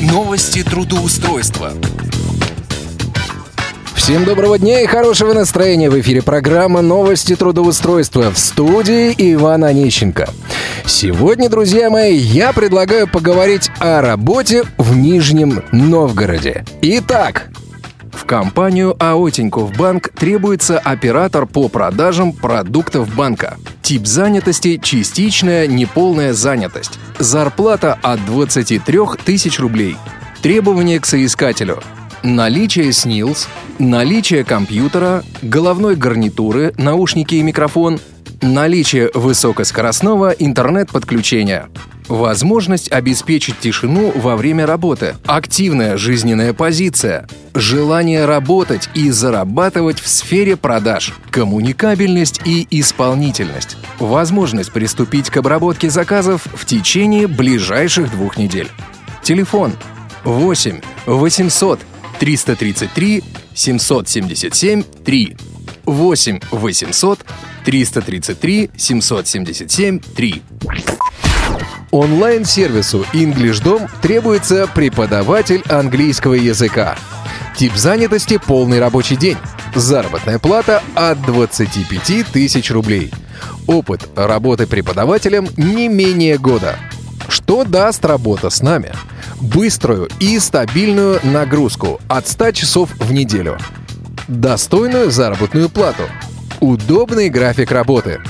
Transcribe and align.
Новости 0.00 0.62
трудоустройства. 0.62 1.72
Всем 3.94 4.24
доброго 4.24 4.58
дня 4.58 4.80
и 4.80 4.86
хорошего 4.86 5.34
настроения. 5.34 5.90
В 5.90 6.00
эфире 6.00 6.22
программа 6.22 6.80
«Новости 6.80 7.36
трудоустройства» 7.36 8.30
в 8.30 8.38
студии 8.38 9.14
Ивана 9.18 9.66
Онищенко. 9.66 10.30
Сегодня, 10.86 11.50
друзья 11.50 11.90
мои, 11.90 12.16
я 12.16 12.54
предлагаю 12.54 13.08
поговорить 13.08 13.70
о 13.78 14.00
работе 14.00 14.64
в 14.78 14.96
Нижнем 14.96 15.62
Новгороде. 15.70 16.64
Итак, 16.80 17.50
в 18.12 18.24
компанию 18.24 18.96
АО 18.98 19.30
Тинькофф 19.30 19.76
Банк 19.76 20.10
требуется 20.10 20.78
оператор 20.78 21.46
по 21.46 21.68
продажам 21.68 22.32
продуктов 22.32 23.14
банка. 23.14 23.56
Тип 23.82 24.06
занятости– 24.06 24.80
частичная 24.82 25.66
неполная 25.66 26.32
занятость. 26.32 26.98
Зарплата 27.18 27.98
от 28.02 28.24
23 28.26 28.98
тысяч 29.24 29.58
рублей. 29.58 29.96
Требования 30.42 31.00
к 31.00 31.06
соискателю– 31.06 31.82
Наличие 32.22 32.92
СНИЛС, 32.92 33.48
наличие 33.78 34.44
компьютера, 34.44 35.24
головной 35.40 35.96
гарнитуры, 35.96 36.74
наушники 36.76 37.36
и 37.36 37.42
микрофон, 37.42 37.98
наличие 38.42 39.10
высокоскоростного 39.14 40.30
интернет-подключения, 40.30 41.70
возможность 42.10 42.90
обеспечить 42.90 43.60
тишину 43.60 44.12
во 44.14 44.36
время 44.36 44.66
работы, 44.66 45.14
активная 45.24 45.96
жизненная 45.96 46.52
позиция, 46.52 47.26
желание 47.54 48.26
работать 48.26 48.90
и 48.94 49.10
зарабатывать 49.10 50.00
в 50.00 50.08
сфере 50.08 50.56
продаж, 50.56 51.14
коммуникабельность 51.30 52.40
и 52.44 52.66
исполнительность, 52.70 53.76
возможность 54.00 54.72
приступить 54.72 55.30
к 55.30 55.36
обработке 55.36 55.88
заказов 55.88 56.46
в 56.52 56.66
течение 56.66 57.28
ближайших 57.28 58.10
двух 58.10 58.36
недель. 58.36 58.68
Телефон 59.22 59.72
8 60.24 60.80
800 61.06 61.80
333 62.18 63.24
777 63.54 64.82
3 64.82 65.36
8 65.86 66.40
800 66.50 67.20
333 67.64 68.70
777 68.76 70.00
3 70.00 70.42
Онлайн-сервису 71.90 73.04
EnglishDom 73.12 73.90
требуется 74.00 74.68
преподаватель 74.74 75.62
английского 75.68 76.34
языка. 76.34 76.96
Тип 77.56 77.74
занятости– 77.74 78.38
полный 78.46 78.80
рабочий 78.80 79.16
день. 79.16 79.36
Заработная 79.74 80.38
плата 80.38 80.82
от 80.94 81.20
25 81.22 82.26
тысяч 82.32 82.70
рублей. 82.70 83.12
Опыт 83.66 84.08
работы 84.16 84.66
преподавателем 84.66 85.48
не 85.56 85.88
менее 85.88 86.38
года. 86.38 86.76
Что 87.28 87.64
даст 87.64 88.04
работа 88.04 88.50
с 88.50 88.62
нами? 88.62 88.92
быструю 89.40 90.08
и 90.20 90.38
стабильную 90.38 91.20
нагрузку 91.24 92.00
от 92.08 92.28
100 92.28 92.52
часов 92.52 92.90
в 92.98 93.12
неделю, 93.12 93.58
достойную 94.28 95.10
заработную 95.10 95.68
плату, 95.68 96.04
удобный 96.60 97.30
график 97.30 97.72
работы, 97.72 98.20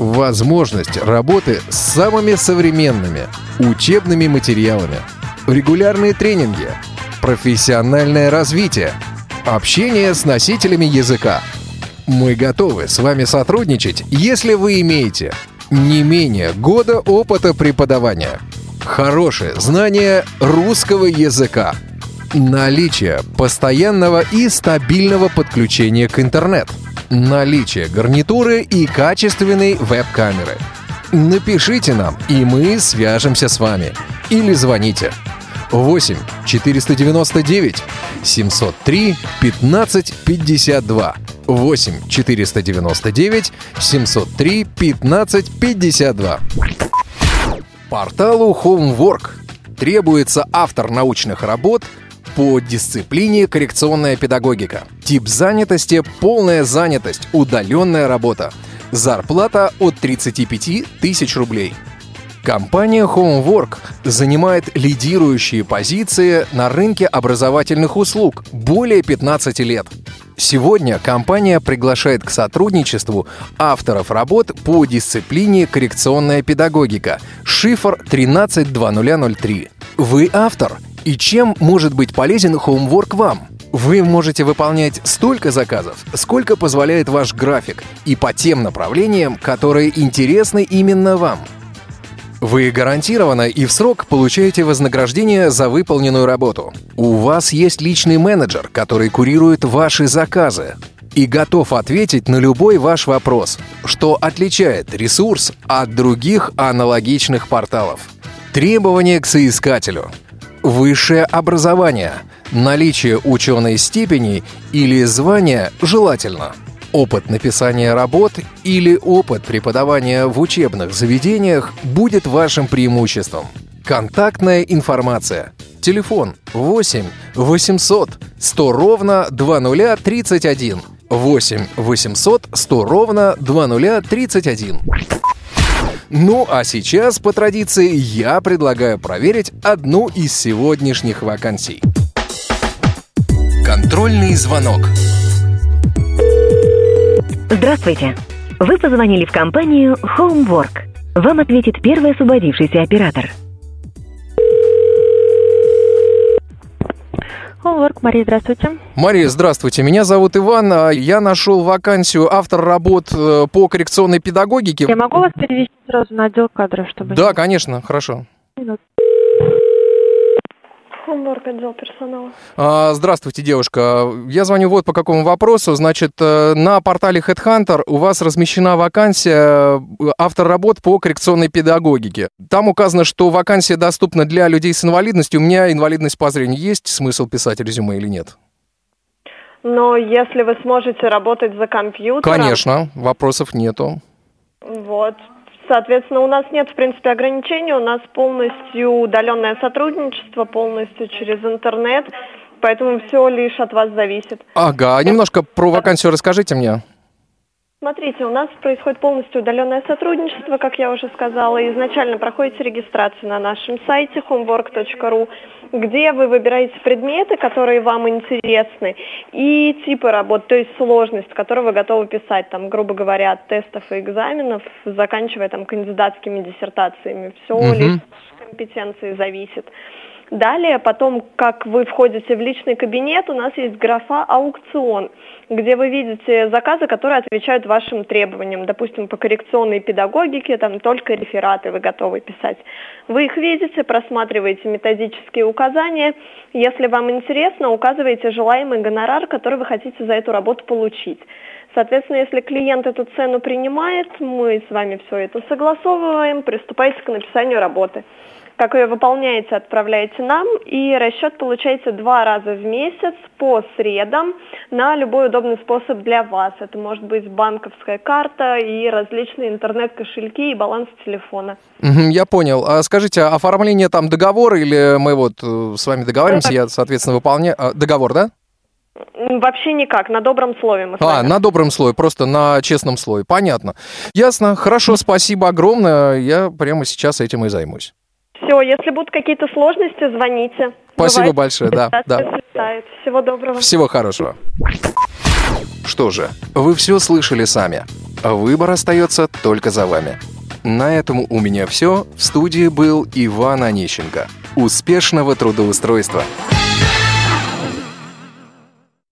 возможность 0.00 0.96
работы 0.96 1.60
с 1.68 1.76
самыми 1.76 2.34
современными 2.34 3.28
учебными 3.58 4.26
материалами, 4.26 4.96
регулярные 5.46 6.14
тренинги, 6.14 6.68
профессиональное 7.20 8.30
развитие, 8.30 8.92
общение 9.46 10.14
с 10.14 10.24
носителями 10.24 10.86
языка. 10.86 11.42
Мы 12.06 12.34
готовы 12.34 12.88
с 12.88 12.98
вами 12.98 13.24
сотрудничать, 13.24 14.02
если 14.10 14.54
вы 14.54 14.80
имеете 14.80 15.32
не 15.70 16.02
менее 16.02 16.52
года 16.52 16.98
опыта 16.98 17.54
преподавания– 17.54 18.40
Хорошее 18.84 19.54
знание 19.60 20.24
русского 20.40 21.04
языка. 21.04 21.74
Наличие 22.32 23.20
постоянного 23.36 24.24
и 24.32 24.48
стабильного 24.48 25.28
подключения 25.28 26.08
к 26.08 26.18
интернету. 26.18 26.72
Наличие 27.10 27.88
гарнитуры 27.88 28.62
и 28.62 28.86
качественной 28.86 29.74
веб-камеры. 29.74 30.56
Напишите 31.10 31.92
нам, 31.92 32.16
и 32.28 32.44
мы 32.44 32.78
свяжемся 32.78 33.48
с 33.48 33.58
вами. 33.58 33.92
Или 34.30 34.52
звоните 34.52 35.12
8 35.72 36.16
499 36.46 37.82
703 38.22 39.16
15 39.40 40.14
52 40.24 41.14
8 41.46 42.08
499 42.08 43.52
703 43.80 44.64
15 44.64 45.60
52 45.60 46.40
Порталу 47.90 48.56
Homework 48.62 49.30
требуется 49.76 50.46
автор 50.52 50.92
научных 50.92 51.42
работ 51.42 51.82
по 52.36 52.60
дисциплине 52.60 53.46
коррекционная 53.46 54.16
педагогика. 54.16 54.84
Тип 55.04 55.28
занятости– 55.28 56.02
полная 56.20 56.64
занятость, 56.64 57.28
удаленная 57.32 58.08
работа. 58.08 58.52
Зарплата 58.90 59.72
от 59.78 59.96
35 59.96 60.84
тысяч 61.00 61.36
рублей. 61.36 61.74
Компания 62.42 63.04
Homework 63.04 63.76
занимает 64.02 64.74
лидирующие 64.74 65.62
позиции 65.62 66.46
на 66.52 66.70
рынке 66.70 67.06
образовательных 67.06 67.96
услуг 67.96 68.44
более 68.50 69.02
15 69.02 69.58
лет. 69.60 69.86
Сегодня 70.38 70.98
компания 70.98 71.60
приглашает 71.60 72.24
к 72.24 72.30
сотрудничеству 72.30 73.26
авторов 73.58 74.10
работ 74.10 74.52
по 74.64 74.86
дисциплине 74.86 75.66
коррекционная 75.66 76.42
педагогика 76.42 77.20
шифр 77.44 78.02
132003. 78.06 79.68
Вы 79.98 80.30
автор, 80.32 80.78
и 81.04 81.16
чем 81.16 81.54
может 81.60 81.94
быть 81.94 82.14
полезен 82.14 82.56
Homework 82.56 83.16
вам? 83.16 83.48
Вы 83.72 84.02
можете 84.02 84.44
выполнять 84.44 85.00
столько 85.04 85.50
заказов, 85.50 86.04
сколько 86.14 86.56
позволяет 86.56 87.08
ваш 87.08 87.34
график, 87.34 87.84
и 88.04 88.16
по 88.16 88.32
тем 88.32 88.62
направлениям, 88.62 89.36
которые 89.36 89.92
интересны 89.98 90.62
именно 90.62 91.16
вам– 91.16 91.38
вы 92.40 92.70
гарантированно 92.70 93.48
и 93.48 93.66
в 93.66 93.72
срок 93.72 94.06
получаете 94.06 94.64
вознаграждение 94.64 95.50
за 95.50 95.68
выполненную 95.68 96.24
работу. 96.24 96.72
У 96.96 97.16
вас 97.16 97.52
есть 97.52 97.82
личный 97.82 98.16
менеджер, 98.16 98.70
который 98.72 99.10
курирует 99.10 99.64
ваши 99.64 100.06
заказы 100.08 100.76
и 101.14 101.26
готов 101.26 101.74
ответить 101.74 102.28
на 102.28 102.36
любой 102.36 102.78
ваш 102.78 103.06
вопрос, 103.06 103.58
что 103.84 104.16
отличает 104.18 104.94
ресурс 104.94 105.52
от 105.66 105.94
других 105.94 106.50
аналогичных 106.56 107.46
порталов. 107.46 108.08
Требования 108.54 109.20
к 109.20 109.26
соискателю. 109.26 110.10
Высшее 110.62 111.24
образование, 111.24 112.14
наличие 112.52 113.18
ученой 113.18 113.78
степени 113.78 114.42
или 114.72 115.04
звания 115.04 115.72
желательно– 115.82 116.54
Опыт 116.92 117.30
написания 117.30 117.94
работ 117.94 118.32
или 118.64 118.98
опыт 119.00 119.44
преподавания 119.44 120.26
в 120.26 120.40
учебных 120.40 120.92
заведениях 120.92 121.72
будет 121.84 122.26
вашим 122.26 122.66
преимуществом. 122.66 123.46
Контактная 123.84 124.62
информация. 124.62 125.52
Телефон 125.80 126.34
8 126.52 127.04
800 127.36 128.10
100 128.38 128.72
ровно 128.72 129.26
2031. 129.30 130.80
8 131.08 131.66
800 131.76 132.48
100 132.52 132.84
ровно 132.84 133.36
2031. 133.38 134.80
Ну 136.10 136.44
а 136.50 136.64
сейчас, 136.64 137.20
по 137.20 137.32
традиции, 137.32 137.94
я 137.94 138.40
предлагаю 138.40 138.98
проверить 138.98 139.52
одну 139.62 140.08
из 140.08 140.32
сегодняшних 140.32 141.22
вакансий. 141.22 141.80
Контрольный 143.64 144.34
звонок. 144.34 144.80
Здравствуйте. 147.48 148.16
Вы 148.58 148.76
позвонили 148.78 149.24
в 149.24 149.30
компанию 149.30 149.96
Homework. 150.18 150.80
Вам 151.14 151.38
ответит 151.38 151.80
первый 151.80 152.10
освободившийся 152.10 152.82
оператор. 152.82 153.30
Homework, 157.70 157.98
Мария, 158.02 158.24
здравствуйте. 158.24 158.78
Мария, 158.96 159.28
здравствуйте. 159.28 159.82
Меня 159.84 160.02
зовут 160.02 160.36
Иван. 160.36 160.72
А 160.72 160.90
я 160.90 161.20
нашел 161.20 161.62
вакансию 161.62 162.32
автор 162.32 162.60
работ 162.64 163.12
э, 163.12 163.46
по 163.50 163.68
коррекционной 163.68 164.18
педагогике. 164.18 164.86
Я 164.88 164.96
могу 164.96 165.18
вас 165.18 165.30
перевести 165.34 165.72
сразу 165.86 166.12
на 166.12 166.24
отдел 166.24 166.48
кадров, 166.48 166.88
чтобы... 166.88 167.14
Да, 167.14 167.32
конечно, 167.32 167.80
хорошо. 167.80 168.26
Минут. 168.56 168.80
Homework, 171.20 171.48
отдел 171.48 171.74
персонала. 171.74 172.32
А, 172.56 172.92
здравствуйте, 172.94 173.42
девушка. 173.42 174.10
Я 174.28 174.44
звоню 174.44 174.68
вот 174.68 174.84
по 174.84 174.92
какому 174.92 175.22
вопросу. 175.22 175.74
Значит, 175.74 176.12
э, 176.20 176.54
на 176.54 176.80
портале 176.80 177.20
Headhunter 177.20 177.82
у 177.86 177.96
вас 177.96 178.22
размещена 178.22 178.76
вакансия 178.76 179.78
э, 179.78 180.10
автор 180.18 180.48
работ 180.48 180.78
по 180.82 180.98
коррекционной 180.98 181.48
педагогике. 181.48 182.28
Там 182.48 182.68
указано, 182.68 183.04
что 183.04 183.30
вакансия 183.30 183.76
доступна 183.76 184.24
для 184.24 184.48
людей 184.48 184.72
с 184.72 184.84
инвалидностью. 184.84 185.40
У 185.40 185.42
меня 185.42 185.70
инвалидность 185.72 186.18
по 186.18 186.30
зрению. 186.30 186.58
Есть 186.58 186.88
смысл 186.88 187.28
писать 187.28 187.60
резюме 187.60 187.96
или 187.96 188.08
нет? 188.08 188.36
Но 189.62 189.96
если 189.96 190.42
вы 190.42 190.56
сможете 190.62 191.08
работать 191.08 191.54
за 191.56 191.66
компьютером... 191.66 192.22
Конечно, 192.22 192.88
вопросов 192.94 193.52
нету. 193.52 194.00
Вот, 194.62 195.14
Соответственно, 195.70 196.18
у 196.18 196.26
нас 196.26 196.44
нет, 196.50 196.68
в 196.68 196.74
принципе, 196.74 197.10
ограничений, 197.10 197.72
у 197.72 197.78
нас 197.78 198.00
полностью 198.12 198.90
удаленное 198.90 199.56
сотрудничество, 199.60 200.44
полностью 200.44 201.06
через 201.06 201.38
интернет, 201.44 202.06
поэтому 202.60 203.00
все 203.06 203.28
лишь 203.28 203.60
от 203.60 203.72
вас 203.72 203.88
зависит. 203.90 204.42
Ага, 204.54 205.00
немножко 205.04 205.44
про 205.44 205.70
вакансию 205.70 206.10
расскажите 206.10 206.56
мне. 206.56 206.82
Смотрите, 207.82 208.26
у 208.26 208.30
нас 208.30 208.50
происходит 208.60 209.00
полностью 209.00 209.40
удаленное 209.40 209.82
сотрудничество, 209.86 210.58
как 210.58 210.78
я 210.78 210.90
уже 210.90 211.08
сказала. 211.14 211.66
Изначально 211.72 212.18
проходите 212.18 212.62
регистрацию 212.62 213.30
на 213.30 213.38
нашем 213.38 213.78
сайте 213.86 214.20
homework.ru, 214.28 215.26
где 215.72 216.12
вы 216.12 216.28
выбираете 216.28 216.78
предметы, 216.80 217.38
которые 217.38 217.80
вам 217.80 218.06
интересны, 218.06 218.96
и 219.32 219.82
типы 219.86 220.10
работ, 220.10 220.46
то 220.46 220.56
есть 220.56 220.68
сложность, 220.76 221.30
которую 221.30 221.64
вы 221.68 221.72
готовы 221.72 222.06
писать, 222.06 222.50
там, 222.50 222.68
грубо 222.68 222.92
говоря, 222.92 223.32
от 223.32 223.46
тестов 223.46 223.90
и 223.90 224.00
экзаменов, 224.00 224.62
заканчивая 224.84 225.48
там 225.48 225.64
кандидатскими 225.64 226.42
диссертациями. 226.42 227.32
Все 227.44 227.54
Мгм. 227.54 227.72
лишь 227.72 228.00
компетенции 228.40 229.14
зависит. 229.14 229.64
Далее, 230.30 230.78
потом, 230.78 231.24
как 231.34 231.66
вы 231.66 231.84
входите 231.84 232.36
в 232.36 232.40
личный 232.40 232.76
кабинет, 232.76 233.28
у 233.28 233.34
нас 233.34 233.52
есть 233.56 233.76
графа 233.78 234.22
«Аукцион», 234.28 235.10
где 235.48 235.74
вы 235.74 235.88
видите 235.88 236.48
заказы, 236.50 236.86
которые 236.86 237.18
отвечают 237.18 237.66
вашим 237.66 238.04
требованиям. 238.04 238.64
Допустим, 238.64 239.08
по 239.08 239.16
коррекционной 239.16 239.80
педагогике, 239.80 240.56
там 240.56 240.78
только 240.78 241.14
рефераты 241.14 241.72
вы 241.72 241.80
готовы 241.80 242.20
писать. 242.20 242.58
Вы 243.08 243.24
их 243.24 243.36
видите, 243.36 243.82
просматриваете 243.82 244.68
методические 244.68 245.46
указания. 245.46 246.14
Если 246.52 246.86
вам 246.86 247.10
интересно, 247.10 247.70
указываете 247.70 248.30
желаемый 248.30 248.82
гонорар, 248.82 249.26
который 249.26 249.58
вы 249.58 249.64
хотите 249.64 250.04
за 250.04 250.12
эту 250.12 250.30
работу 250.30 250.64
получить. 250.64 251.18
Соответственно, 251.74 252.18
если 252.18 252.40
клиент 252.40 252.86
эту 252.86 253.04
цену 253.16 253.40
принимает, 253.40 254.20
мы 254.20 254.62
с 254.68 254.70
вами 254.70 255.00
все 255.08 255.16
это 255.16 255.42
согласовываем, 255.48 256.42
приступаете 256.42 257.00
к 257.02 257.08
написанию 257.08 257.58
работы. 257.58 258.04
Как 258.60 258.74
ее 258.74 258.88
выполняете, 258.88 259.56
отправляете 259.56 260.22
нам, 260.22 260.46
и 260.66 260.94
расчет 260.94 261.38
получаете 261.38 261.92
два 261.92 262.26
раза 262.26 262.52
в 262.52 262.62
месяц 262.62 263.14
по 263.38 263.62
средам 263.78 264.34
на 264.70 264.96
любой 264.96 265.28
удобный 265.28 265.56
способ 265.62 266.02
для 266.02 266.22
вас. 266.24 266.52
Это 266.60 266.76
может 266.76 267.02
быть 267.04 267.26
банковская 267.26 267.96
карта 267.96 268.58
и 268.58 268.86
различные 268.90 269.48
интернет-кошельки 269.48 270.50
и 270.50 270.54
баланс 270.54 270.90
телефона. 271.06 271.56
Я 271.80 272.26
понял. 272.26 272.66
А 272.66 272.82
скажите, 272.82 273.22
а 273.22 273.34
оформление 273.34 273.88
там 273.88 274.10
договора 274.10 274.60
или 274.60 274.98
мы 274.98 275.14
вот 275.14 275.42
э, 275.42 275.74
с 275.78 275.86
вами 275.86 276.04
договариваемся, 276.04 276.52
я, 276.52 276.68
соответственно, 276.68 277.16
выполняю... 277.16 277.54
а, 277.56 277.72
Договор, 277.72 278.12
да? 278.12 278.28
Вообще 279.14 279.72
никак, 279.72 280.10
на 280.10 280.20
добром 280.20 280.54
слове 280.60 280.84
мы 280.84 280.98
с 280.98 281.00
А, 281.00 281.22
на 281.22 281.38
добром 281.38 281.70
слое, 281.70 281.94
просто 281.94 282.26
на 282.26 282.60
честном 282.60 282.98
слое. 282.98 283.24
Понятно. 283.26 283.74
Ясно. 284.12 284.54
Хорошо, 284.54 284.96
спасибо 284.96 285.48
огромное. 285.48 286.18
Я 286.18 286.50
прямо 286.50 286.84
сейчас 286.84 287.22
этим 287.22 287.46
и 287.46 287.48
займусь. 287.48 287.94
Все, 288.42 288.60
если 288.62 288.90
будут 288.90 289.10
какие-то 289.10 289.46
сложности, 289.52 290.10
звоните. 290.16 290.72
Спасибо 290.94 291.32
Бывает, 291.32 291.34
большое, 291.34 291.70
да, 291.70 291.90
да. 292.06 292.18
слетает. 292.18 292.84
Всего 293.02 293.22
доброго. 293.22 293.60
Всего 293.60 293.88
хорошего. 293.88 294.36
Что 295.86 296.10
же, 296.10 296.28
вы 296.54 296.74
все 296.74 296.98
слышали 296.98 297.44
сами. 297.44 297.84
Выбор 298.22 298.70
остается 298.70 299.28
только 299.42 299.70
за 299.70 299.86
вами. 299.86 300.18
На 300.62 300.94
этом 300.94 301.26
у 301.30 301.40
меня 301.40 301.66
все. 301.66 302.06
В 302.16 302.22
студии 302.22 302.68
был 302.68 303.06
Иван 303.14 303.62
Онищенко. 303.62 304.28
Успешного 304.56 305.34
трудоустройства! 305.34 306.22